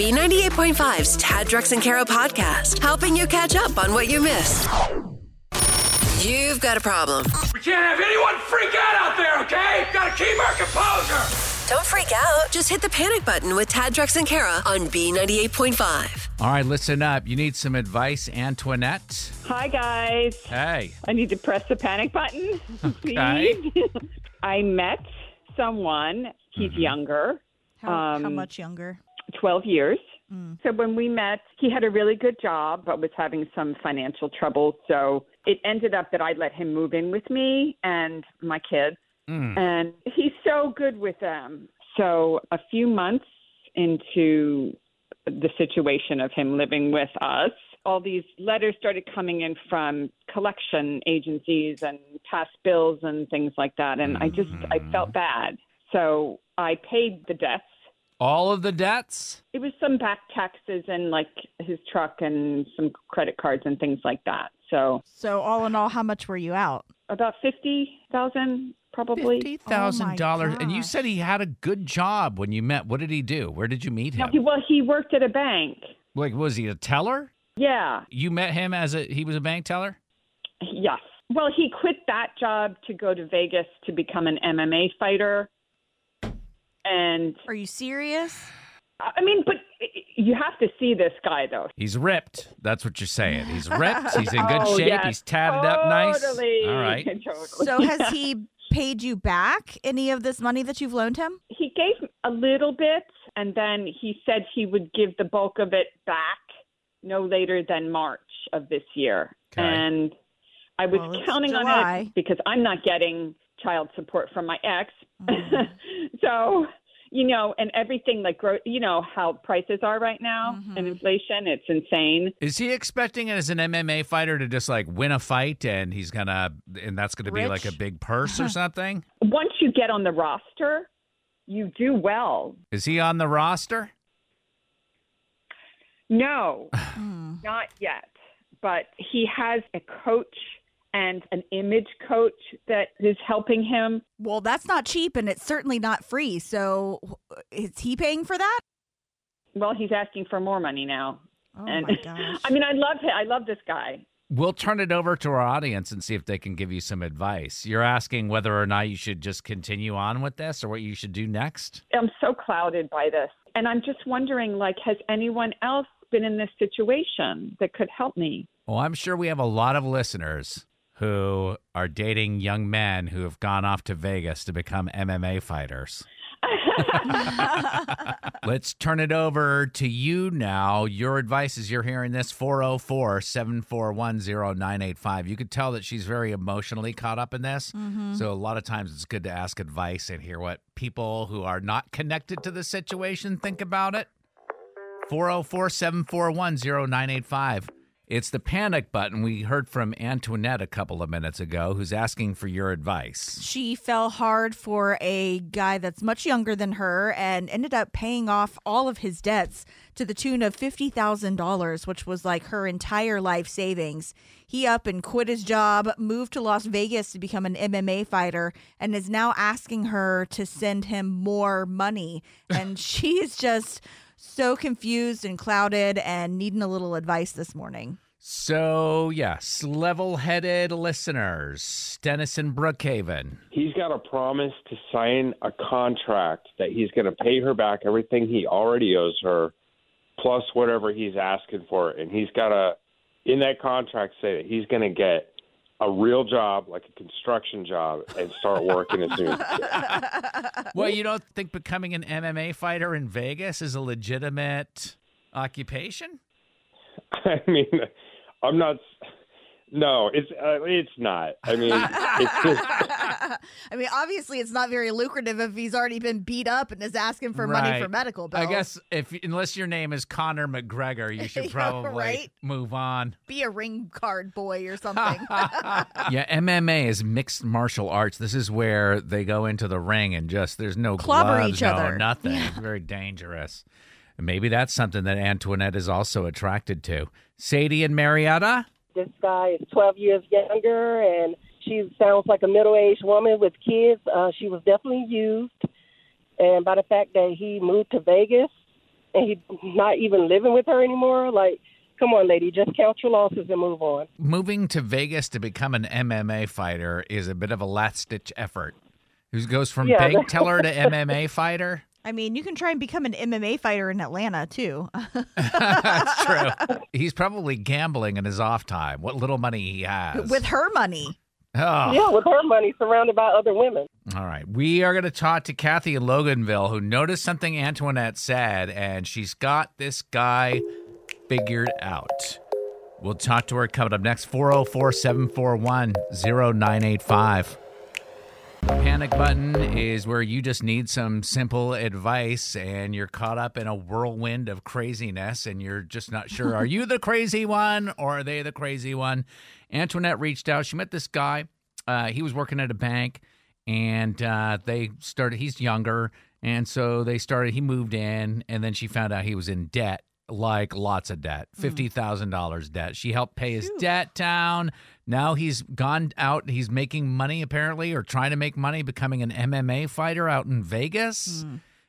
[0.00, 4.66] B98.5's Tad Drex and Kara podcast, helping you catch up on what you missed.
[6.26, 7.26] You've got a problem.
[7.52, 9.88] We can't have anyone freak out out there, okay?
[9.92, 11.68] Gotta keep our composure.
[11.68, 12.50] Don't freak out.
[12.50, 16.28] Just hit the panic button with Tad Drex and Kara on B98.5.
[16.40, 17.28] All right, listen up.
[17.28, 19.30] You need some advice, Antoinette?
[19.44, 20.34] Hi, guys.
[20.46, 20.94] Hey.
[21.06, 22.58] I need to press the panic button,
[23.04, 23.54] Okay.
[23.74, 23.84] please.
[24.42, 25.00] I met
[25.58, 26.28] someone.
[26.52, 27.42] He's younger,
[27.82, 28.98] How, how Um, much younger?
[29.40, 29.98] 12 years.
[30.32, 30.58] Mm.
[30.62, 34.28] So when we met, he had a really good job, but was having some financial
[34.28, 34.76] trouble.
[34.86, 38.96] So it ended up that I let him move in with me and my kids.
[39.28, 39.58] Mm.
[39.58, 41.68] And he's so good with them.
[41.96, 43.24] So a few months
[43.74, 44.72] into
[45.26, 47.50] the situation of him living with us,
[47.84, 51.98] all these letters started coming in from collection agencies and
[52.30, 54.00] past bills and things like that.
[54.00, 55.14] And I just, I felt mm.
[55.14, 55.56] bad.
[55.92, 57.64] So I paid the debts.
[58.20, 59.42] All of the debts?
[59.54, 61.28] It was some back taxes and like
[61.60, 64.50] his truck and some credit cards and things like that.
[64.68, 66.84] So So all in all, how much were you out?
[67.08, 69.40] about 50,000 probably.
[69.42, 70.60] $50,000.
[70.60, 72.86] and you oh said he had a good job when you met.
[72.86, 73.50] What did he do?
[73.50, 74.30] Where did you meet No, him?
[74.32, 75.78] he, well, he worked at a bank.
[76.14, 77.32] like, was he a teller?
[77.56, 78.04] Yeah.
[78.10, 79.96] You met him as a, he was a bank teller?
[80.62, 80.98] Yes.
[81.34, 85.48] Well, he quit that job to go to Vegas to become an MMA fighter.
[86.90, 88.36] And Are you serious?
[89.00, 89.54] I mean, but
[90.16, 91.68] you have to see this guy though.
[91.76, 92.48] He's ripped.
[92.60, 93.46] That's what you're saying.
[93.46, 94.16] He's ripped.
[94.18, 94.88] He's in good Oh, shape.
[94.88, 95.06] yes.
[95.06, 96.22] He's tatted up nice.
[96.24, 96.36] All
[96.76, 97.04] right.
[97.24, 97.46] Totally.
[97.66, 101.40] So has he paid you back any of this money that you've loaned him?
[101.48, 103.04] he gave a little bit,
[103.36, 106.38] and then he said he would give the bulk of it back
[107.02, 108.20] no later than March
[108.52, 109.34] of this year.
[109.52, 109.62] Okay.
[109.66, 110.12] And
[110.78, 114.56] I was Well, it's counting on it because I'm not getting child support from my
[114.64, 114.90] ex.
[115.22, 115.68] Mm.
[116.22, 116.66] so,
[117.10, 120.76] you know, and everything like, gro- you know, how prices are right now Mm-hmm.
[120.76, 122.32] and inflation, it's insane.
[122.40, 126.10] Is he expecting as an MMA fighter to just like win a fight and he's
[126.10, 126.50] gonna
[126.82, 129.04] and that's gonna be like a big purse or something?
[129.22, 130.88] Once you get on the roster,
[131.46, 132.54] you do well.
[132.70, 133.90] Is he on the roster?
[136.08, 136.70] No,
[137.44, 138.04] not yet.
[138.62, 140.36] But he has a coach
[140.92, 142.32] and an image coach
[142.68, 144.02] that is helping him.
[144.18, 146.38] Well, that's not cheap and it's certainly not free.
[146.38, 147.00] So
[147.50, 148.60] is he paying for that?
[149.54, 151.20] Well, he's asking for more money now.
[151.58, 152.40] Oh and my gosh.
[152.44, 153.10] I mean, I love him.
[153.14, 154.04] I love this guy.
[154.32, 157.02] We'll turn it over to our audience and see if they can give you some
[157.02, 157.66] advice.
[157.66, 160.94] You're asking whether or not you should just continue on with this or what you
[160.94, 161.82] should do next?
[161.92, 163.30] I'm so clouded by this.
[163.56, 168.16] And I'm just wondering like has anyone else been in this situation that could help
[168.16, 168.46] me?
[168.68, 170.64] Well, I'm sure we have a lot of listeners
[171.00, 176.04] who are dating young men who have gone off to Vegas to become MMA fighters.
[178.46, 180.84] Let's turn it over to you now.
[180.84, 185.26] Your advice is you're hearing this 404 741 0985.
[185.26, 187.72] You could tell that she's very emotionally caught up in this.
[187.72, 188.14] Mm-hmm.
[188.14, 191.44] So, a lot of times it's good to ask advice and hear what people who
[191.44, 194.08] are not connected to the situation think about it.
[195.08, 197.70] 404 741 0985.
[198.10, 199.22] It's the panic button.
[199.22, 203.38] We heard from Antoinette a couple of minutes ago who's asking for your advice.
[203.40, 208.28] She fell hard for a guy that's much younger than her and ended up paying
[208.28, 213.20] off all of his debts to the tune of $50,000, which was like her entire
[213.20, 214.12] life savings.
[214.44, 218.52] He up and quit his job, moved to Las Vegas to become an MMA fighter,
[218.80, 222.24] and is now asking her to send him more money.
[222.48, 223.80] And she's just
[224.20, 227.98] so confused and clouded and needing a little advice this morning.
[228.18, 233.38] So, yes, level headed listeners, Denison Brookhaven.
[233.50, 237.80] he's got a promise to sign a contract that he's going to pay her back
[237.86, 239.54] everything he already owes her,
[240.18, 241.92] plus whatever he's asking for.
[241.92, 242.76] And he's got to,
[243.24, 245.29] in that contract, say that he's going to get
[245.80, 249.40] a real job, like a construction job, and start working as soon as.
[250.74, 254.94] Well, you don't think becoming an MMA fighter in Vegas is a legitimate
[255.32, 256.20] occupation?
[257.12, 257.66] I mean,
[258.42, 258.76] I'm not.
[259.72, 261.34] No, it's uh, it's not.
[261.44, 262.62] I mean, it's just
[263.70, 266.94] I mean, obviously, it's not very lucrative if he's already been beat up and is
[266.96, 268.44] asking for money for medical bills.
[268.44, 272.32] I guess if unless your name is Conor McGregor, you should Yeah, probably right.
[272.42, 273.14] move on.
[273.28, 275.20] be a ring card boy or something.
[275.30, 278.18] yeah, MMA is mixed martial arts.
[278.18, 281.62] This is where they go into the ring and just there's no Clobber gloves, each
[281.62, 281.96] no other.
[281.96, 282.32] nothing.
[282.32, 283.64] It's very dangerous.
[284.16, 287.06] And maybe that's something that Antoinette is also attracted to.
[287.38, 288.66] Sadie and Marietta.
[288.94, 294.00] This guy is 12 years younger, and she sounds like a middle-aged woman with kids.
[294.12, 295.52] Uh, she was definitely used,
[296.38, 298.50] and by the fact that he moved to Vegas,
[299.14, 301.30] and he's not even living with her anymore.
[301.30, 301.60] Like,
[301.98, 304.06] come on, lady, just count your losses and move on.
[304.18, 308.32] Moving to Vegas to become an MMA fighter is a bit of a last ditch
[308.36, 308.74] effort.
[309.32, 311.82] Who goes from Yeah, bank teller to MMA fighter?
[312.04, 314.88] I mean, you can try and become an MMA fighter in Atlanta too.
[315.36, 316.76] That's true.
[316.92, 319.02] He's probably gambling in his off time.
[319.02, 320.30] What little money he has.
[320.30, 321.18] With her money.
[321.54, 321.92] oh.
[321.92, 323.86] Yeah, with her money surrounded by other women.
[324.16, 324.48] All right.
[324.48, 329.06] We are going to talk to Kathy in Loganville, who noticed something Antoinette said, and
[329.06, 330.62] she's got this guy
[331.28, 332.38] figured out.
[333.02, 335.94] We'll talk to her coming up next 404 741
[336.24, 337.58] 0985.
[338.62, 343.66] Panic button is where you just need some simple advice and you're caught up in
[343.66, 348.18] a whirlwind of craziness and you're just not sure are you the crazy one or
[348.18, 349.24] are they the crazy one?
[349.72, 350.66] Antoinette reached out.
[350.66, 351.44] She met this guy.
[351.86, 353.20] Uh, he was working at a bank
[353.66, 356.12] and uh, they started, he's younger.
[356.42, 359.66] And so they started, he moved in and then she found out he was in
[359.66, 362.96] debt like lots of debt, $50,000 debt.
[362.96, 364.70] She helped pay his debt down.
[365.10, 366.48] Now he's gone out.
[366.48, 370.62] He's making money apparently, or trying to make money, becoming an MMA fighter out in
[370.62, 371.44] Vegas,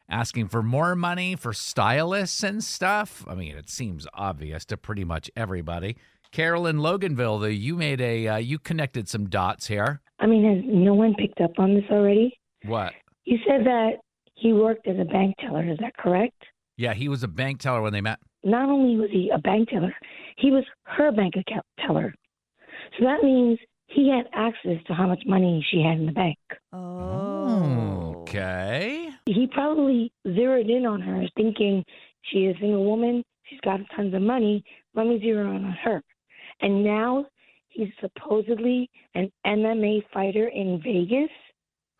[0.10, 3.24] asking for more money for stylists and stuff.
[3.28, 5.98] I mean, it seems obvious to pretty much everybody.
[6.32, 10.02] Carolyn Loganville, though, you made a, uh, you connected some dots here.
[10.20, 12.40] I mean, has no one picked up on this already?
[12.66, 12.94] What?
[13.26, 13.98] You said that
[14.34, 15.70] he worked as a bank teller.
[15.70, 16.42] Is that correct?
[16.76, 18.18] Yeah, he was a bank teller when they met.
[18.44, 19.94] Not only was he a bank teller,
[20.38, 22.16] he was her bank account teller.
[22.98, 26.38] So that means he had access to how much money she had in the bank.
[26.72, 28.16] Oh.
[28.22, 29.10] Okay.
[29.26, 31.84] He probably zeroed in on her, thinking
[32.24, 33.24] she is a single woman.
[33.44, 34.64] She's got tons of money.
[34.96, 36.02] Let me zero in on her.
[36.62, 37.26] And now
[37.70, 41.30] he's supposedly an MMA fighter in Vegas.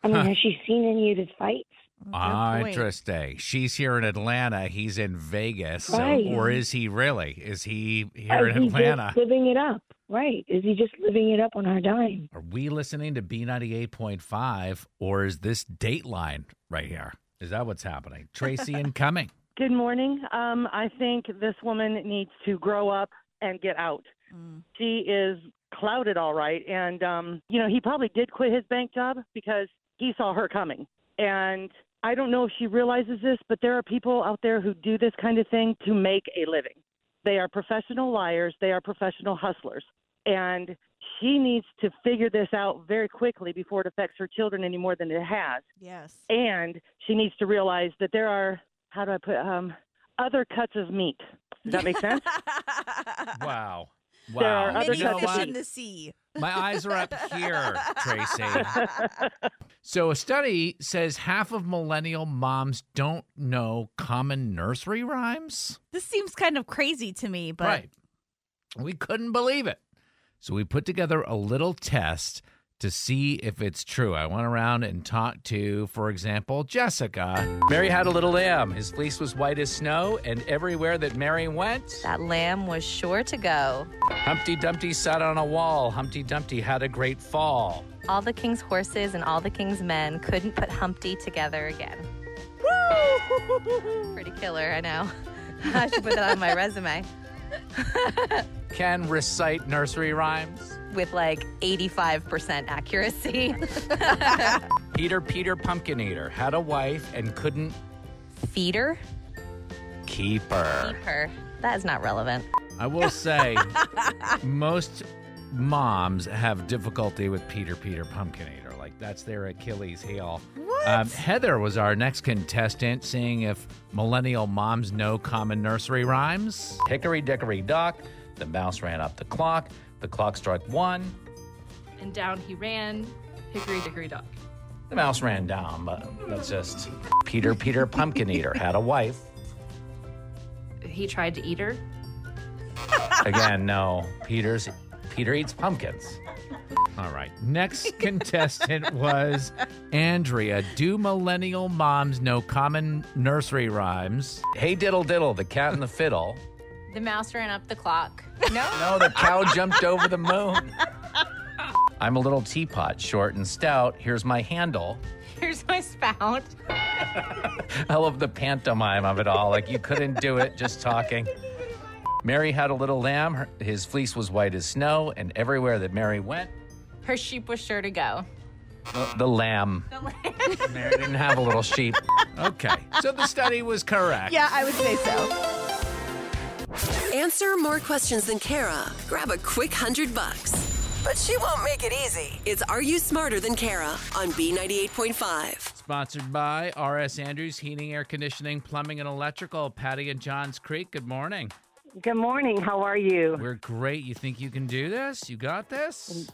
[0.02, 0.24] I mean, Huh.
[0.24, 1.68] has she seen any of his fights?
[2.12, 2.68] Ah, point.
[2.68, 3.36] interesting.
[3.38, 4.66] She's here in Atlanta.
[4.68, 5.84] He's in Vegas.
[5.84, 7.32] So, or is he really?
[7.32, 9.04] Is he here here is in he Atlanta?
[9.08, 9.82] just living it up?
[10.12, 10.44] Right.
[10.46, 12.28] Is he just living it up on our dime?
[12.34, 17.14] Are we listening to B98.5 or is this Dateline right here?
[17.40, 18.28] Is that what's happening?
[18.34, 19.30] Tracy incoming.
[19.56, 20.20] Good morning.
[20.30, 23.08] Um, I think this woman needs to grow up
[23.40, 24.04] and get out.
[24.34, 24.62] Mm.
[24.76, 25.38] She is
[25.74, 26.62] clouded all right.
[26.68, 30.46] And, um, you know, he probably did quit his bank job because he saw her
[30.46, 30.86] coming.
[31.16, 31.70] And
[32.02, 34.98] I don't know if she realizes this, but there are people out there who do
[34.98, 36.76] this kind of thing to make a living.
[37.24, 39.84] They are professional liars, they are professional hustlers.
[40.26, 40.76] And
[41.20, 44.94] she needs to figure this out very quickly before it affects her children any more
[44.96, 46.14] than it has Yes.
[46.28, 48.60] and she needs to realize that there are
[48.90, 49.74] how do I put um
[50.18, 51.18] other cuts of meat.
[51.64, 52.22] Does that make sense?
[53.42, 53.88] Wow.
[54.38, 54.80] There are Wow.
[54.80, 56.12] other You Many know fish in the sea.
[56.38, 58.44] My eyes are up here, Tracy.
[59.84, 65.80] So, a study says half of millennial moms don't know common nursery rhymes.
[65.92, 67.90] This seems kind of crazy to me, but right.
[68.78, 69.80] We couldn't believe it.
[70.42, 72.42] So, we put together a little test
[72.80, 74.12] to see if it's true.
[74.12, 77.60] I went around and talked to, for example, Jessica.
[77.70, 78.72] Mary had a little lamb.
[78.72, 83.22] His fleece was white as snow, and everywhere that Mary went, That lamb was sure
[83.22, 83.86] to go.
[84.10, 85.92] Humpty Dumpty sat on a wall.
[85.92, 87.84] Humpty Dumpty had a great fall.
[88.08, 91.98] All the king's horses and all the king's men couldn't put Humpty together again.
[92.60, 94.12] Woo!
[94.14, 95.08] Pretty killer, I know.
[95.66, 97.04] I should put that on my resume
[98.72, 100.78] Can recite nursery rhymes.
[100.94, 103.54] with like 85% accuracy.
[104.94, 107.72] Peter Peter Pumpkin Eater had a wife and couldn't
[108.52, 108.98] Feeder,
[110.06, 110.92] keep her.
[110.92, 111.30] keep her.
[111.60, 112.44] That is not relevant.
[112.78, 113.56] I will say,
[114.42, 115.04] most
[115.52, 118.74] moms have difficulty with Peter Peter Pumpkin Eater.
[118.78, 120.40] Like that's their Achilles heel.
[120.56, 120.88] What?
[120.88, 126.78] Um, Heather was our next contestant, seeing if millennial moms know common nursery rhymes.
[126.88, 127.96] Hickory dickory dock.
[128.36, 129.68] The mouse ran up the clock.
[130.00, 131.02] The clock struck one.
[132.00, 133.06] and down he ran,
[133.52, 134.24] hickory dickory dock.
[134.88, 136.88] The mouse ran down, but that's just
[137.24, 139.18] Peter Peter Pumpkin Eater had a wife.
[140.80, 141.76] He tried to eat her.
[143.26, 144.04] Again, no.
[144.26, 144.68] Peter's
[145.10, 146.18] Peter eats pumpkins.
[146.98, 147.30] All right.
[147.42, 149.52] Next contestant was
[149.92, 150.62] Andrea.
[150.76, 154.42] Do millennial moms know common nursery rhymes?
[154.56, 156.36] Hey diddle diddle, the cat and the fiddle.
[156.94, 158.24] The mouse ran up the clock.
[158.52, 158.68] No.
[158.80, 160.72] No, the cow jumped over the moon.
[162.00, 163.94] I'm a little teapot, short and stout.
[163.98, 164.98] Here's my handle.
[165.40, 166.42] Here's my spout.
[166.68, 169.48] I love the pantomime of it all.
[169.50, 171.28] Like you couldn't do it just talking.
[172.24, 173.34] Mary had a little lamb.
[173.34, 176.50] Her- His fleece was white as snow, and everywhere that Mary went,
[177.04, 178.24] Her sheep was sure to go.
[179.16, 179.84] The, lamb.
[179.90, 180.72] the lamb.
[180.74, 181.94] Mary didn't have a little sheep.
[182.38, 182.74] Okay.
[183.02, 184.32] So the study was correct.
[184.32, 185.61] Yeah, I would say so.
[187.14, 188.90] Answer more questions than Kara.
[189.08, 190.52] Grab a quick hundred bucks.
[191.04, 192.40] But she won't make it easy.
[192.46, 195.76] It's Are You Smarter Than Kara on B98.5.
[195.76, 199.68] Sponsored by RS Andrews Heating, Air Conditioning, Plumbing, and Electrical.
[199.70, 201.50] Patty and Johns Creek, good morning.
[202.00, 202.58] Good morning.
[202.60, 203.36] How are you?
[203.38, 204.04] We're great.
[204.04, 205.28] You think you can do this?
[205.28, 206.30] You got this?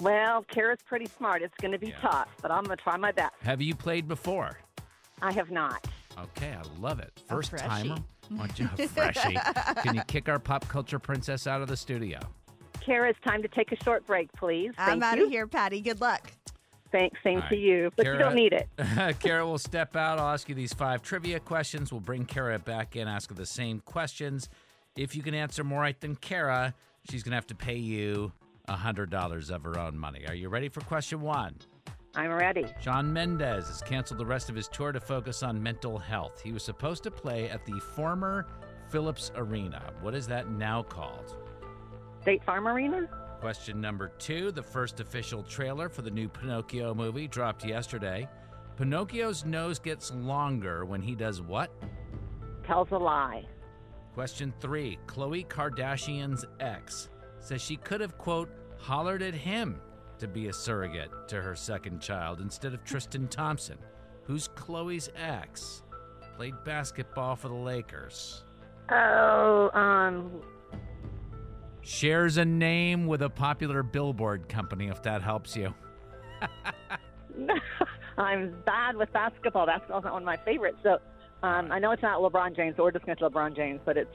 [0.00, 1.42] Well, Kara's pretty smart.
[1.42, 2.00] It's going to be Yeah.
[2.00, 3.32] tough, but I'm going to try my best.
[3.42, 4.58] Have you played before?
[5.22, 5.84] I have not.
[6.18, 7.10] Okay, I love it.
[7.28, 7.96] First timer.
[8.30, 9.36] Want you freshie?
[9.82, 12.18] Can you kick our pop culture princess out of the studio?
[12.80, 14.72] Kara, it's time to take a short break, please.
[14.78, 15.24] I'm Thank out you.
[15.26, 15.80] of here, Patty.
[15.80, 16.32] Good luck.
[16.92, 17.18] Thanks.
[17.22, 18.68] Same All to you, but Kara- you don't need it.
[19.20, 20.18] Kara will step out.
[20.18, 21.92] I'll ask you these five trivia questions.
[21.92, 24.48] We'll bring Kara back in, ask her the same questions.
[24.96, 26.74] If you can answer more right than Kara,
[27.08, 28.32] she's going to have to pay you
[28.68, 30.26] $100 of her own money.
[30.26, 31.56] Are you ready for question one?
[32.14, 32.66] I'm ready.
[32.80, 36.40] Shawn Mendes has canceled the rest of his tour to focus on mental health.
[36.42, 38.46] He was supposed to play at the former
[38.88, 39.92] Phillips Arena.
[40.00, 41.36] What is that now called?
[42.22, 43.08] State Farm Arena?
[43.40, 48.28] Question number two The first official trailer for the new Pinocchio movie dropped yesterday.
[48.76, 51.70] Pinocchio's nose gets longer when he does what?
[52.66, 53.46] Tells a lie.
[54.14, 59.80] Question three Khloe Kardashian's ex says she could have, quote, hollered at him
[60.20, 63.78] to be a surrogate to her second child instead of Tristan Thompson,
[64.24, 65.82] who's Khloe's ex.
[66.36, 68.44] Played basketball for the Lakers.
[68.90, 70.42] Oh, um,
[71.82, 75.74] Shares a name with a popular billboard company, if that helps you.
[78.18, 79.66] I'm bad with basketball.
[79.66, 80.78] Basketball's not one of my favorites.
[80.82, 80.98] So
[81.42, 82.76] um, I know it's not LeBron James.
[82.76, 84.14] So we're just going to LeBron James, but it's.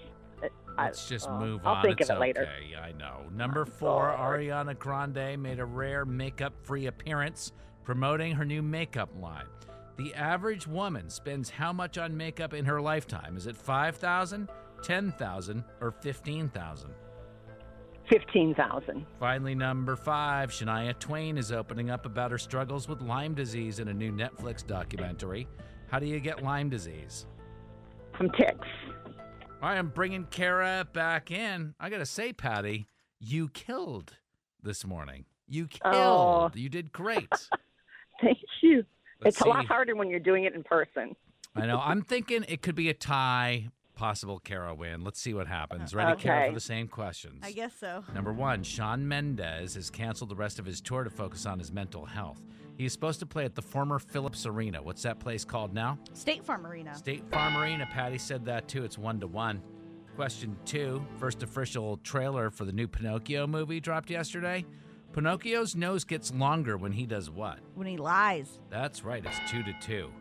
[0.77, 1.83] Let's just uh, move I'll on.
[1.83, 2.41] think it's of it later.
[2.41, 2.75] okay.
[2.75, 3.21] I know.
[3.33, 7.51] Number four, Ariana Grande made a rare makeup free appearance
[7.83, 9.45] promoting her new makeup line.
[9.97, 13.37] The average woman spends how much on makeup in her lifetime?
[13.37, 14.49] Is it 5000
[14.83, 16.89] 10000 or 15000
[18.09, 19.03] Fifteen thousand.
[19.19, 23.87] Finally, number five, Shania Twain is opening up about her struggles with Lyme disease in
[23.87, 25.47] a new Netflix documentary.
[25.89, 27.25] How do you get Lyme disease?
[28.15, 28.67] From ticks.
[29.65, 31.73] I am bringing Kara back in.
[31.79, 32.85] I got to say, Patty,
[33.19, 34.13] you killed
[34.61, 35.25] this morning.
[35.47, 35.83] You killed.
[35.95, 36.51] Oh.
[36.53, 37.33] You did great.
[38.21, 38.85] Thank you.
[39.23, 41.15] Let's it's a lot harder when you're doing it in person.
[41.55, 41.81] I know.
[41.83, 45.03] I'm thinking it could be a tie, possible Kara win.
[45.03, 45.95] Let's see what happens.
[45.95, 47.41] Ready, uh, Kara, for the same questions.
[47.43, 48.03] I guess so.
[48.13, 51.71] Number one, Shawn Mendes has canceled the rest of his tour to focus on his
[51.71, 52.41] mental health.
[52.77, 54.83] He's supposed to play at the former Phillips Arena.
[54.83, 55.97] What's that place called now?
[56.13, 56.93] State Farm Arena.
[56.95, 57.87] State Farm Arena.
[57.91, 58.83] Patty said that too.
[58.83, 59.61] It's one to one.
[60.15, 64.65] Question two First official trailer for the new Pinocchio movie dropped yesterday.
[65.13, 67.59] Pinocchio's nose gets longer when he does what?
[67.73, 68.59] When he lies.
[68.69, 70.11] That's right, it's two to two.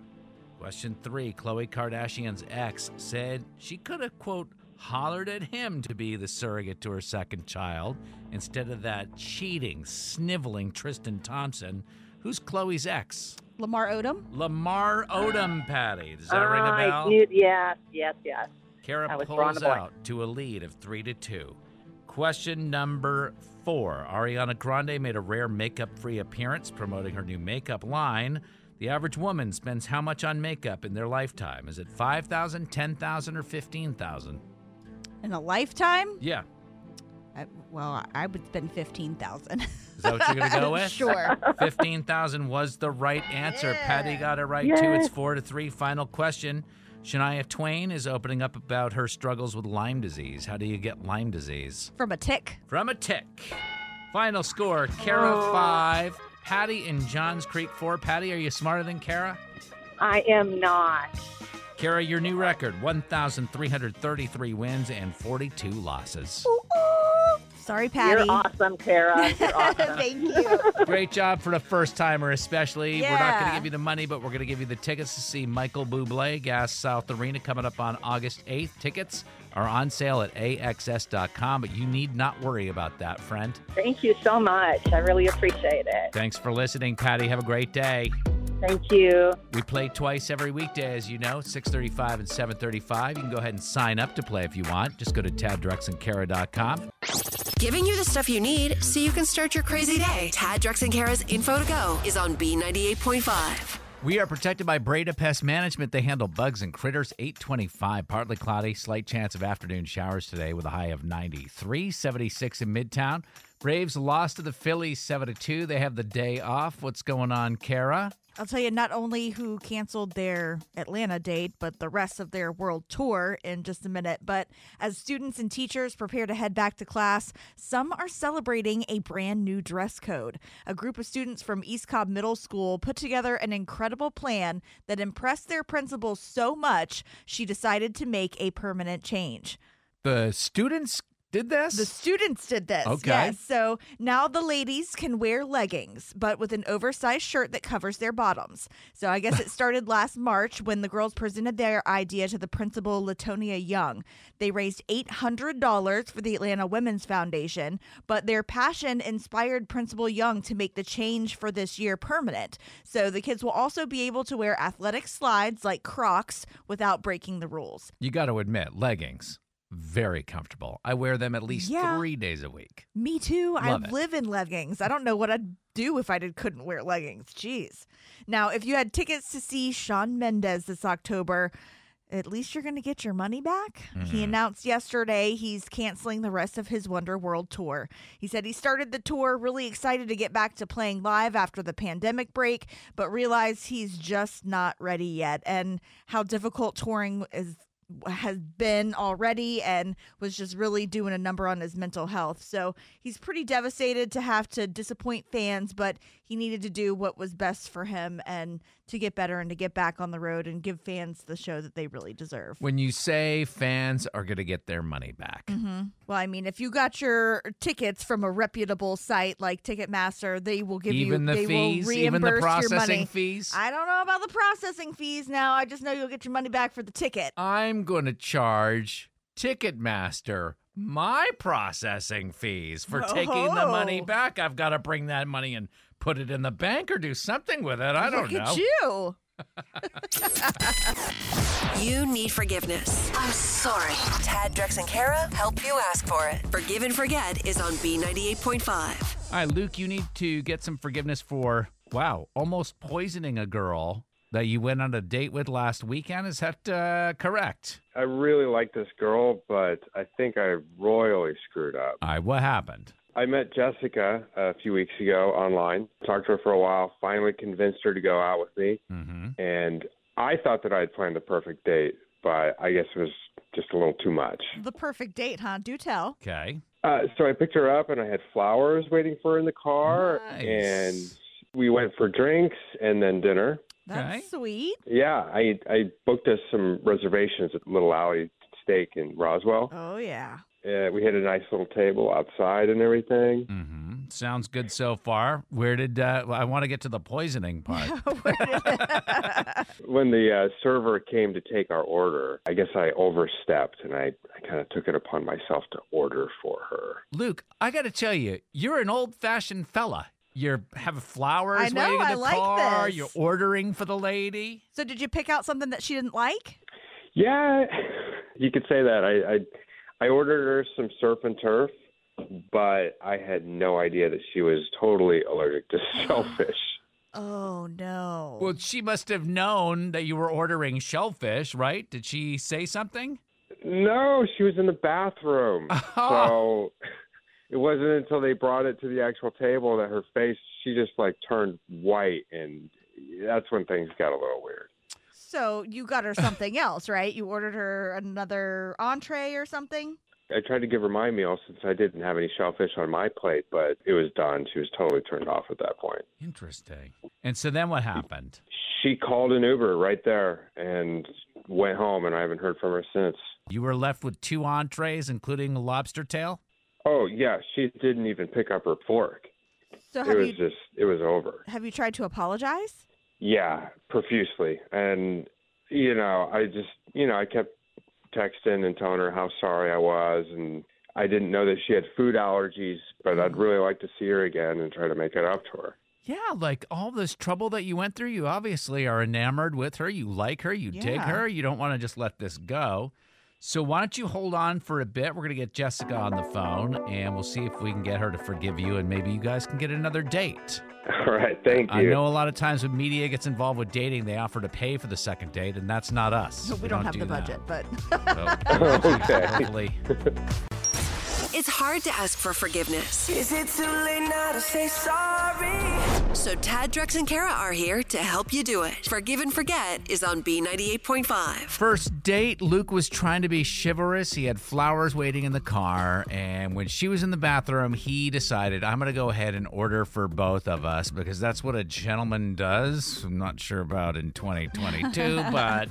[0.64, 6.16] Question three Khloe Kardashian's ex said she could have, quote, hollered at him to be
[6.16, 7.98] the surrogate to her second child
[8.32, 11.84] instead of that cheating, sniveling Tristan Thompson,
[12.20, 13.36] who's Khloe's ex.
[13.58, 14.24] Lamar Odom.
[14.32, 16.16] Lamar Odom, Patty.
[16.16, 17.10] Does that ring a I bell?
[17.10, 18.48] knew- yes, yes, yes.
[18.82, 21.54] Kara I was drawing pulls out to a lead of three to two.
[22.06, 23.34] Question number
[23.66, 28.40] four Ariana Grande made a rare makeup free appearance promoting her new makeup line.
[28.78, 31.68] The average woman spends how much on makeup in their lifetime?
[31.68, 34.40] Is it 5000 10000 or 15000
[35.22, 36.08] In a lifetime?
[36.20, 36.42] Yeah.
[37.36, 40.90] I, well, I would spend 15000 Is that what you're going to go with?
[40.90, 41.36] Sure.
[41.58, 43.74] 15,000 was the right answer.
[43.74, 44.92] Patty got it right, too.
[44.92, 45.68] It's four to three.
[45.70, 46.64] Final question.
[47.02, 50.46] Shania Twain is opening up about her struggles with Lyme disease.
[50.46, 51.90] How do you get Lyme disease?
[51.96, 52.58] From a tick.
[52.66, 53.26] From a tick.
[54.12, 55.52] Final score Kara Oh.
[55.52, 57.96] 5, Patty in Johns Creek 4.
[57.96, 59.38] Patty, are you smarter than Kara?
[59.98, 61.08] I am not.
[61.78, 66.46] Kara, your new record 1,333 wins and 42 losses.
[67.64, 68.20] Sorry, Patty.
[68.24, 69.32] You're awesome, Kara.
[69.40, 69.96] You're awesome.
[69.96, 70.84] Thank you.
[70.84, 73.00] Great job for the first timer, especially.
[73.00, 73.12] Yeah.
[73.12, 74.76] We're not going to give you the money, but we're going to give you the
[74.76, 78.70] tickets to see Michael Bublé, Gas South Arena, coming up on August 8th.
[78.80, 83.58] Tickets are on sale at AXS.com, but you need not worry about that, friend.
[83.74, 84.92] Thank you so much.
[84.92, 86.12] I really appreciate it.
[86.12, 87.28] Thanks for listening, Patty.
[87.28, 88.10] Have a great day.
[88.66, 89.32] Thank you.
[89.52, 93.16] We play twice every weekday, as you know, 635 and 735.
[93.16, 94.96] You can go ahead and sign up to play if you want.
[94.96, 96.90] Just go to taddrexandkara.com.
[97.58, 100.30] Giving you the stuff you need so you can start your crazy day.
[100.32, 103.78] Tad, Drex, and Kara's info to go is on B98.5.
[104.02, 105.92] We are protected by Breda Pest Management.
[105.92, 107.14] They handle bugs and critters.
[107.18, 112.60] 825, partly cloudy, slight chance of afternoon showers today with a high of 93, 76
[112.60, 113.24] in Midtown.
[113.60, 115.64] Braves lost to the Phillies 7 to 2.
[115.64, 116.82] They have the day off.
[116.82, 118.12] What's going on, Kara?
[118.36, 122.50] I'll tell you not only who canceled their Atlanta date, but the rest of their
[122.50, 124.20] world tour in just a minute.
[124.24, 124.48] But
[124.80, 129.44] as students and teachers prepare to head back to class, some are celebrating a brand
[129.44, 130.40] new dress code.
[130.66, 134.98] A group of students from East Cobb Middle School put together an incredible plan that
[134.98, 139.60] impressed their principal so much she decided to make a permanent change.
[140.02, 141.00] The students
[141.34, 141.74] did this?
[141.74, 142.86] The students did this.
[142.86, 143.10] Okay.
[143.10, 143.40] Yes.
[143.40, 148.12] So now the ladies can wear leggings, but with an oversized shirt that covers their
[148.12, 148.68] bottoms.
[148.92, 152.46] So I guess it started last March when the girls presented their idea to the
[152.46, 154.04] principal, Latonia Young.
[154.38, 160.54] They raised $800 for the Atlanta Women's Foundation, but their passion inspired Principal Young to
[160.54, 162.58] make the change for this year permanent.
[162.84, 167.40] So the kids will also be able to wear athletic slides like Crocs without breaking
[167.40, 167.90] the rules.
[167.98, 169.40] You got to admit, leggings,
[169.74, 170.80] very comfortable.
[170.84, 171.96] I wear them at least Yeah.
[171.96, 172.86] three days a week.
[172.94, 173.54] Me too.
[173.54, 173.92] Love I it.
[173.92, 174.80] live in leggings.
[174.80, 177.32] I don't know what I'd do if I did, couldn't wear leggings.
[177.34, 177.86] Jeez.
[178.26, 181.50] Now, if you had tickets to see Shawn Mendes this October,
[182.12, 183.82] at least you're going to get your money back.
[184.04, 184.24] He Mhm.
[184.24, 187.88] announced yesterday he's canceling the rest of his Wonder World tour.
[188.18, 191.60] He said he started the tour really excited to get back to playing live after
[191.62, 197.56] the pandemic break, but realized he's just not ready yet and how difficult touring is
[198.06, 202.42] has been already and was just really doing a number on his mental health.
[202.42, 207.18] So he's pretty devastated to have to disappoint fans, but he needed to do what
[207.18, 210.46] was best for him and to get better and to get back on the road
[210.46, 212.56] and give fans the show that they really deserve.
[212.60, 216.46] When you say fans are going to get their money back, hmm Well, I mean,
[216.46, 221.22] if you got your tickets from a reputable site like Ticketmaster, they will give Even
[221.22, 223.06] you the they fees, will even the reimburse your processing money.
[223.06, 223.52] fees?
[223.54, 225.54] I don't know about the processing fees now.
[225.54, 227.32] I just know you'll get your money back for the ticket.
[227.36, 234.04] I'm going to charge Ticketmaster my processing fees for taking the money Oh.
[234.04, 234.40] back.
[234.40, 235.68] I've got to bring that money and
[236.00, 237.96] put it in the bank or do something with it.
[237.96, 238.40] I don't Look know.
[238.40, 239.16] at you.
[241.80, 243.10] You need forgiveness.
[243.14, 243.94] I'm sorry.
[244.22, 246.46] Tad, Drex, and Kara help you ask for it.
[246.50, 249.32] Forgive and Forget is on B98.5.
[249.32, 254.06] All right, Luke, you need to get some forgiveness for, wow, almost poisoning a girl
[254.32, 256.26] that you went on a date with last weekend.
[256.26, 257.80] Is that uh, correct?
[257.94, 261.96] I really like this girl, but I think I royally screwed up.
[262.02, 262.92] All right, what happened?
[263.16, 267.32] I met Jessica a few weeks ago online, talked to her for a while, finally
[267.32, 268.80] convinced her to go out with me.
[268.90, 269.40] Mm-hmm.
[269.40, 269.84] And
[270.16, 273.10] I thought that I had planned the perfect date, but I guess it was
[273.54, 274.42] just a little too much.
[274.62, 275.58] The perfect date, huh?
[275.62, 276.16] Do tell.
[276.22, 276.60] Okay.
[276.82, 279.52] Uh, so I picked her up, and I had flowers waiting for her in the
[279.52, 280.44] car, Nice.
[280.44, 280.96] and
[281.54, 283.60] we went for drinks and then dinner.
[283.86, 284.74] That's sweet.
[284.86, 288.30] Yeah, I I booked us some reservations at Little Alley
[288.62, 289.70] Steak in Roswell.
[289.72, 290.38] Oh yeah.
[290.66, 293.46] Uh, we had a nice little table outside and everything.
[293.46, 293.92] Mm-hmm.
[294.08, 295.44] Sounds good so far.
[295.50, 297.90] Where did uh, I want to get to the poisoning part?
[299.86, 304.12] When the uh, server came to take our order, I guess I overstepped and I,
[304.34, 307.04] I kind of took it upon myself to order for her.
[307.12, 310.06] Luke, I got to tell you, you're an old-fashioned fella.
[310.32, 312.86] You have flowers I know, waiting in I the like car.
[312.86, 312.96] this.
[312.96, 314.62] You're ordering for the lady.
[314.72, 316.58] So did you pick out something that she didn't like?
[317.12, 317.64] Yeah,
[318.36, 319.04] you could say that.
[319.04, 319.38] I, I
[320.00, 321.70] I ordered her some surf and turf,
[322.52, 326.56] but I had no idea that she was totally allergic to shellfish.
[327.14, 328.38] Oh no.
[328.40, 331.88] Well, she must have known that you were ordering shellfish, right?
[331.88, 333.18] Did she say something?
[333.64, 335.68] No, she was in the bathroom.
[335.94, 336.72] So
[337.50, 340.92] it wasn't until they brought it to the actual table that her face she just
[340.98, 342.68] like turned white and
[343.24, 344.68] that's when things got a little weird.
[345.34, 347.12] So you got her something else, right?
[347.12, 349.96] You ordered her another entree or something?
[350.30, 353.08] I tried to give her my meal since I didn't have any shellfish on my
[353.08, 354.46] plate, but it was done.
[354.52, 356.02] She was totally turned off at that point.
[356.20, 356.92] Interesting.
[357.24, 358.40] And so then what happened?
[358.82, 361.06] She called an Uber right there and
[361.48, 363.16] went home, and I haven't heard from her since.
[363.50, 366.40] You were left with two entrees, including a lobster tail?
[366.86, 369.26] Oh yeah, she didn't even pick up her fork.
[369.92, 371.44] So it was you just it was over.
[371.48, 372.86] have you tried to apologize?
[373.24, 374.60] Yeah, profusely.
[374.70, 375.26] And
[375.70, 377.54] you know, I just you know, I kept
[378.14, 380.62] texting and telling her how sorry I was and
[380.94, 384.24] I didn't know that she had food allergies, but I'd really like to see her
[384.24, 385.76] again and try to make it up to her.
[386.02, 389.88] Yeah, like all this trouble that you went through, you obviously are enamored with her.
[389.88, 391.26] You like her, you dig her.
[391.26, 392.92] You don't want to just let this go.
[393.46, 395.14] So why don't you hold on for a bit?
[395.14, 398.00] We're going to get Jessica on the phone and we'll see if we can get
[398.00, 400.62] her to forgive you and maybe you guys can get another date.
[401.06, 401.76] All right, thank you.
[401.76, 404.48] I know a lot of times when media gets involved with dating, they offer to
[404.48, 406.58] pay for the second date, and that's not us.
[406.62, 407.46] we, don't, have do the that.
[407.46, 409.68] budget, but So, Okay.
[411.38, 413.10] it's hard to ask for forgiveness.
[413.10, 415.93] Is it too late now to say sorry?
[416.14, 418.86] So Tad, Drex, and Kara are here to help you do it.
[418.86, 421.48] Forgive and Forget is on B98.5.
[421.48, 424.14] First date, Luke was trying to be chivalrous.
[424.14, 428.10] He had flowers waiting in the car, and when she was in the bathroom, he
[428.10, 431.56] decided, I'm going to go ahead and order for both of us because that's what
[431.56, 433.02] a gentleman does.
[433.02, 435.68] I'm not sure about in 2022, but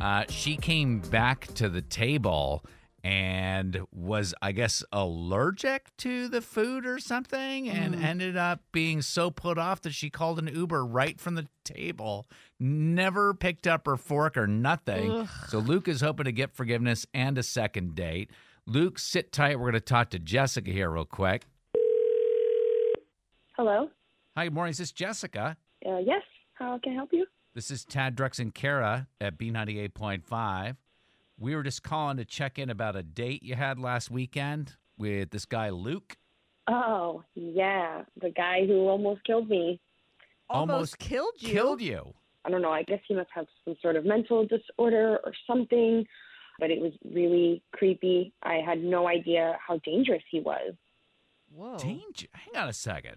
[0.00, 2.64] uh, she came back to the table
[3.06, 8.02] and was, I guess, allergic to the food or something, and Mm.
[8.02, 12.26] ended up being so put off that she called an Uber right from the table.
[12.58, 15.12] Never picked up her fork or nothing.
[15.12, 15.28] Ugh.
[15.46, 18.30] So Luke is hoping to get forgiveness and a second date.
[18.66, 19.60] Luke, sit tight.
[19.60, 21.44] We're going to talk to Jessica here real quick.
[23.56, 23.88] Hello.
[24.36, 24.72] Hi, good morning.
[24.72, 25.56] Is this Jessica?
[25.88, 26.22] Uh, yes.
[26.54, 27.24] How can I help you?
[27.54, 30.76] This is Tad Drex and Kara at B98.5.
[31.38, 35.30] We were just calling to check in about a date you had last weekend with
[35.30, 36.16] this guy, Luke.
[36.68, 39.78] Oh, yeah, the guy who almost killed me.
[40.48, 41.52] Almost killed you.
[41.52, 42.14] Killed you.
[42.44, 42.72] I don't know.
[42.72, 46.06] I guess he must have some sort of mental disorder or something.
[46.58, 48.32] But it was really creepy.
[48.42, 50.72] I had no idea how dangerous he was.
[51.54, 51.76] Whoa.
[51.76, 52.28] Danger.
[52.32, 53.16] Hang on a second.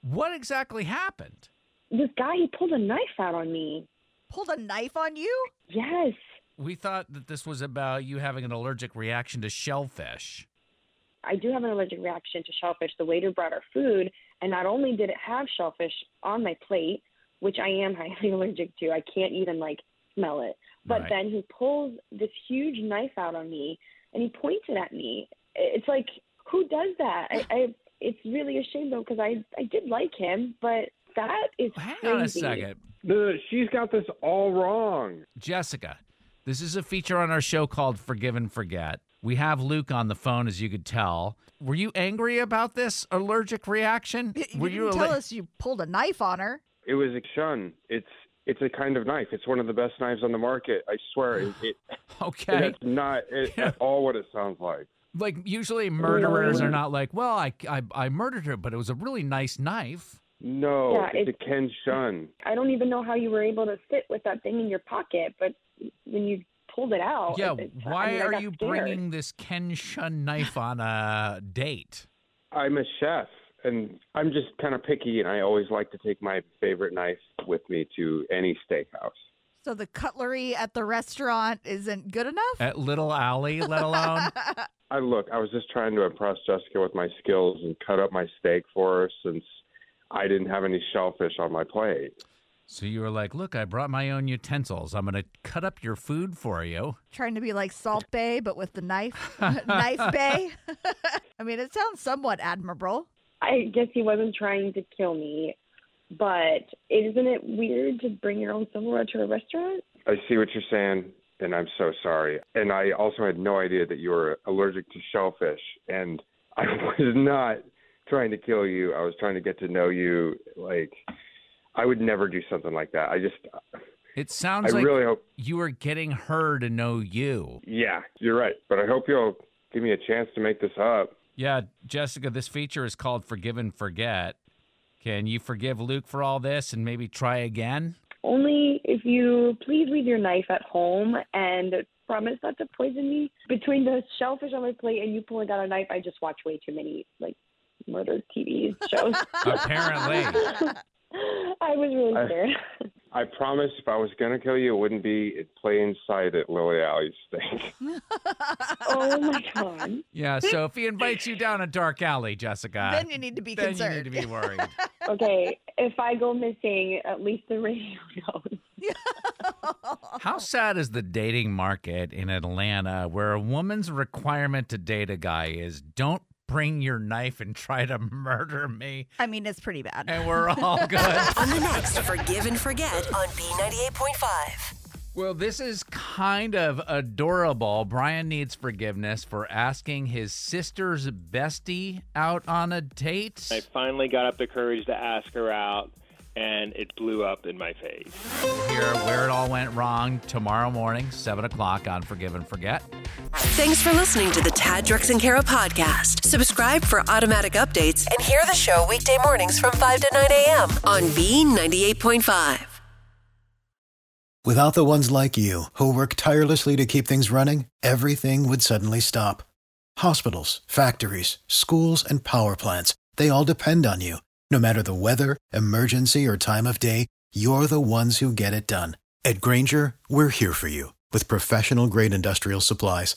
[0.00, 1.48] What exactly happened?
[1.90, 3.88] This guy, he pulled a knife out on me.
[4.30, 5.46] Pulled a knife on you?
[5.68, 6.12] Yes.
[6.58, 10.46] We thought that this was about you having an allergic reaction to shellfish.
[11.24, 12.90] I do have an allergic reaction to shellfish.
[12.98, 14.10] The waiter brought our food,
[14.40, 17.02] and not only did it have shellfish on my plate,
[17.40, 19.78] which I am highly allergic to, I can't even like
[20.14, 20.56] smell it.
[20.84, 21.08] But Right.
[21.10, 23.78] then he pulls this huge knife out on me,
[24.12, 25.28] and he pointed at me.
[25.54, 26.06] It's like,
[26.50, 27.28] who does that?
[27.30, 31.48] I, I it's really a shame though, because I I did like him, but that
[31.58, 32.14] is Hang crazy.
[32.14, 32.74] on a second.
[33.04, 35.24] The, she's got this all wrong.
[35.38, 35.98] Jessica,
[36.44, 39.00] this is a feature on our show called Forgive and Forget.
[39.22, 41.36] We have Luke on the phone, as you could tell.
[41.60, 44.32] Were you angry about this allergic reaction?
[44.36, 46.60] You Were didn't you tell alle- us you pulled a knife on her.
[46.86, 47.72] It was a shun.
[47.88, 48.06] It's
[48.46, 49.28] it's a kind of knife.
[49.30, 50.82] It's one of the best knives on the market.
[50.88, 51.38] I swear.
[51.38, 51.76] It, it,
[52.22, 52.60] Okay.
[52.60, 54.86] That's not it, at all what it sounds like.
[55.16, 58.90] Like usually murderers are not like, well, I, I I murdered her, but it was
[58.90, 60.20] a really nice knife.
[60.40, 62.28] No, Yeah, it's it- a Ken shun.
[62.44, 64.80] I don't even know how you were able to sit with that thing in your
[64.80, 65.54] pocket, but
[66.12, 66.42] when you
[66.74, 68.58] pulled it out, yeah, it- it's- I why mean, I are you scared.
[68.70, 72.06] bringing this Ken Shun knife on a date?
[72.52, 73.28] I'm a chef,
[73.64, 77.18] and I'm just kind of picky, and I always like to take my favorite knife
[77.46, 79.10] with me to any steakhouse.
[79.64, 82.60] So the cutlery at the restaurant isn't good enough?
[82.60, 84.28] At Little Alley, let alone.
[84.90, 88.12] I look, I was just trying to impress Jessica with my skills and cut up
[88.12, 89.44] my steak for her since
[90.10, 92.12] I didn't have any shellfish on my plate.
[92.72, 94.94] So you were like, look, I brought my own utensils.
[94.94, 96.96] I'm going to cut up your food for you.
[97.10, 99.36] Trying to be like Salt Bae, but with the knife.
[99.40, 100.48] knife Bae.
[101.38, 103.08] I mean, it sounds somewhat admirable.
[103.42, 105.54] I guess he wasn't trying to kill me,
[106.12, 109.84] but isn't it weird to bring your own silverware to a restaurant?
[110.06, 112.40] I see what you're saying, and I'm so sorry.
[112.54, 116.22] And I also had no idea that you were allergic to shellfish, and
[116.56, 117.58] I was not
[118.08, 118.94] trying to kill you.
[118.94, 120.36] I was trying to get to know you.
[120.56, 120.92] Like,
[121.74, 123.08] I would never do something like that.
[123.10, 123.34] I just,
[124.16, 125.24] It sounds I like really hope.
[125.36, 127.60] you are getting her to know you.
[127.66, 128.54] Yeah, you're right.
[128.68, 129.36] But I hope you'll
[129.72, 131.12] give me a chance to make this up.
[131.34, 134.36] Yeah, Jessica, this feature is called Forgive and Forget.
[135.02, 137.96] Can you forgive Luke for all this and maybe try again?
[138.22, 141.74] Only if you please leave your knife at home and
[142.06, 143.32] promise not to poison me.
[143.48, 146.40] Between the shellfish on my plate and you pulling out a knife, I just watch
[146.44, 147.34] way too many like
[147.88, 149.14] murder TV shows.
[149.46, 150.72] Apparently.
[151.72, 152.50] I was really I- scared.
[153.14, 156.34] I promise if I was going to kill you, it wouldn't be in plain sight
[156.34, 157.74] at Lily Alley's steak.
[158.88, 159.98] oh my god.
[160.14, 163.42] Yeah, so if he invites you down a dark alley, Jessica, then you need to
[163.42, 163.76] be concerned.
[163.76, 164.06] then concerned.
[164.06, 164.60] you need to be worried.
[165.08, 168.92] Okay, if I go missing, at least the radio knows.
[170.20, 175.16] How sad is the dating market in Atlanta where a woman's requirement to date a
[175.16, 179.08] guy is don't bring your knife and try to murder me?
[179.18, 180.04] I mean, it's pretty bad.
[180.06, 181.00] And we're all good.
[181.00, 184.74] On the next Forgive and Forget on B98.5.
[185.14, 187.84] Well, this is kind of adorable.
[187.84, 193.48] Brian needs forgiveness for asking his sister's bestie out on a date.
[193.50, 195.90] I finally got up the courage to ask her out,
[196.34, 198.10] and it blew up in my face.
[198.70, 202.82] Here, where it all went wrong tomorrow morning, 7 o'clock on Forgive and Forget.
[203.54, 206.24] Thanks for listening to the Tad, Drex, and Kara podcast.
[206.24, 210.70] Subscribe for automatic updates and hear the show weekday mornings from 5 to 9 a.m.
[210.84, 212.66] on B98.5.
[214.46, 219.00] Without the ones like you, who work tirelessly to keep things running, everything would suddenly
[219.00, 219.42] stop.
[219.98, 224.16] Hospitals, factories, schools, and power plants, they all depend on you.
[224.50, 228.66] No matter the weather, emergency, or time of day, you're the ones who get it
[228.66, 228.96] done.
[229.26, 233.16] At Grainger, we're here for you with professional grade industrial supplies.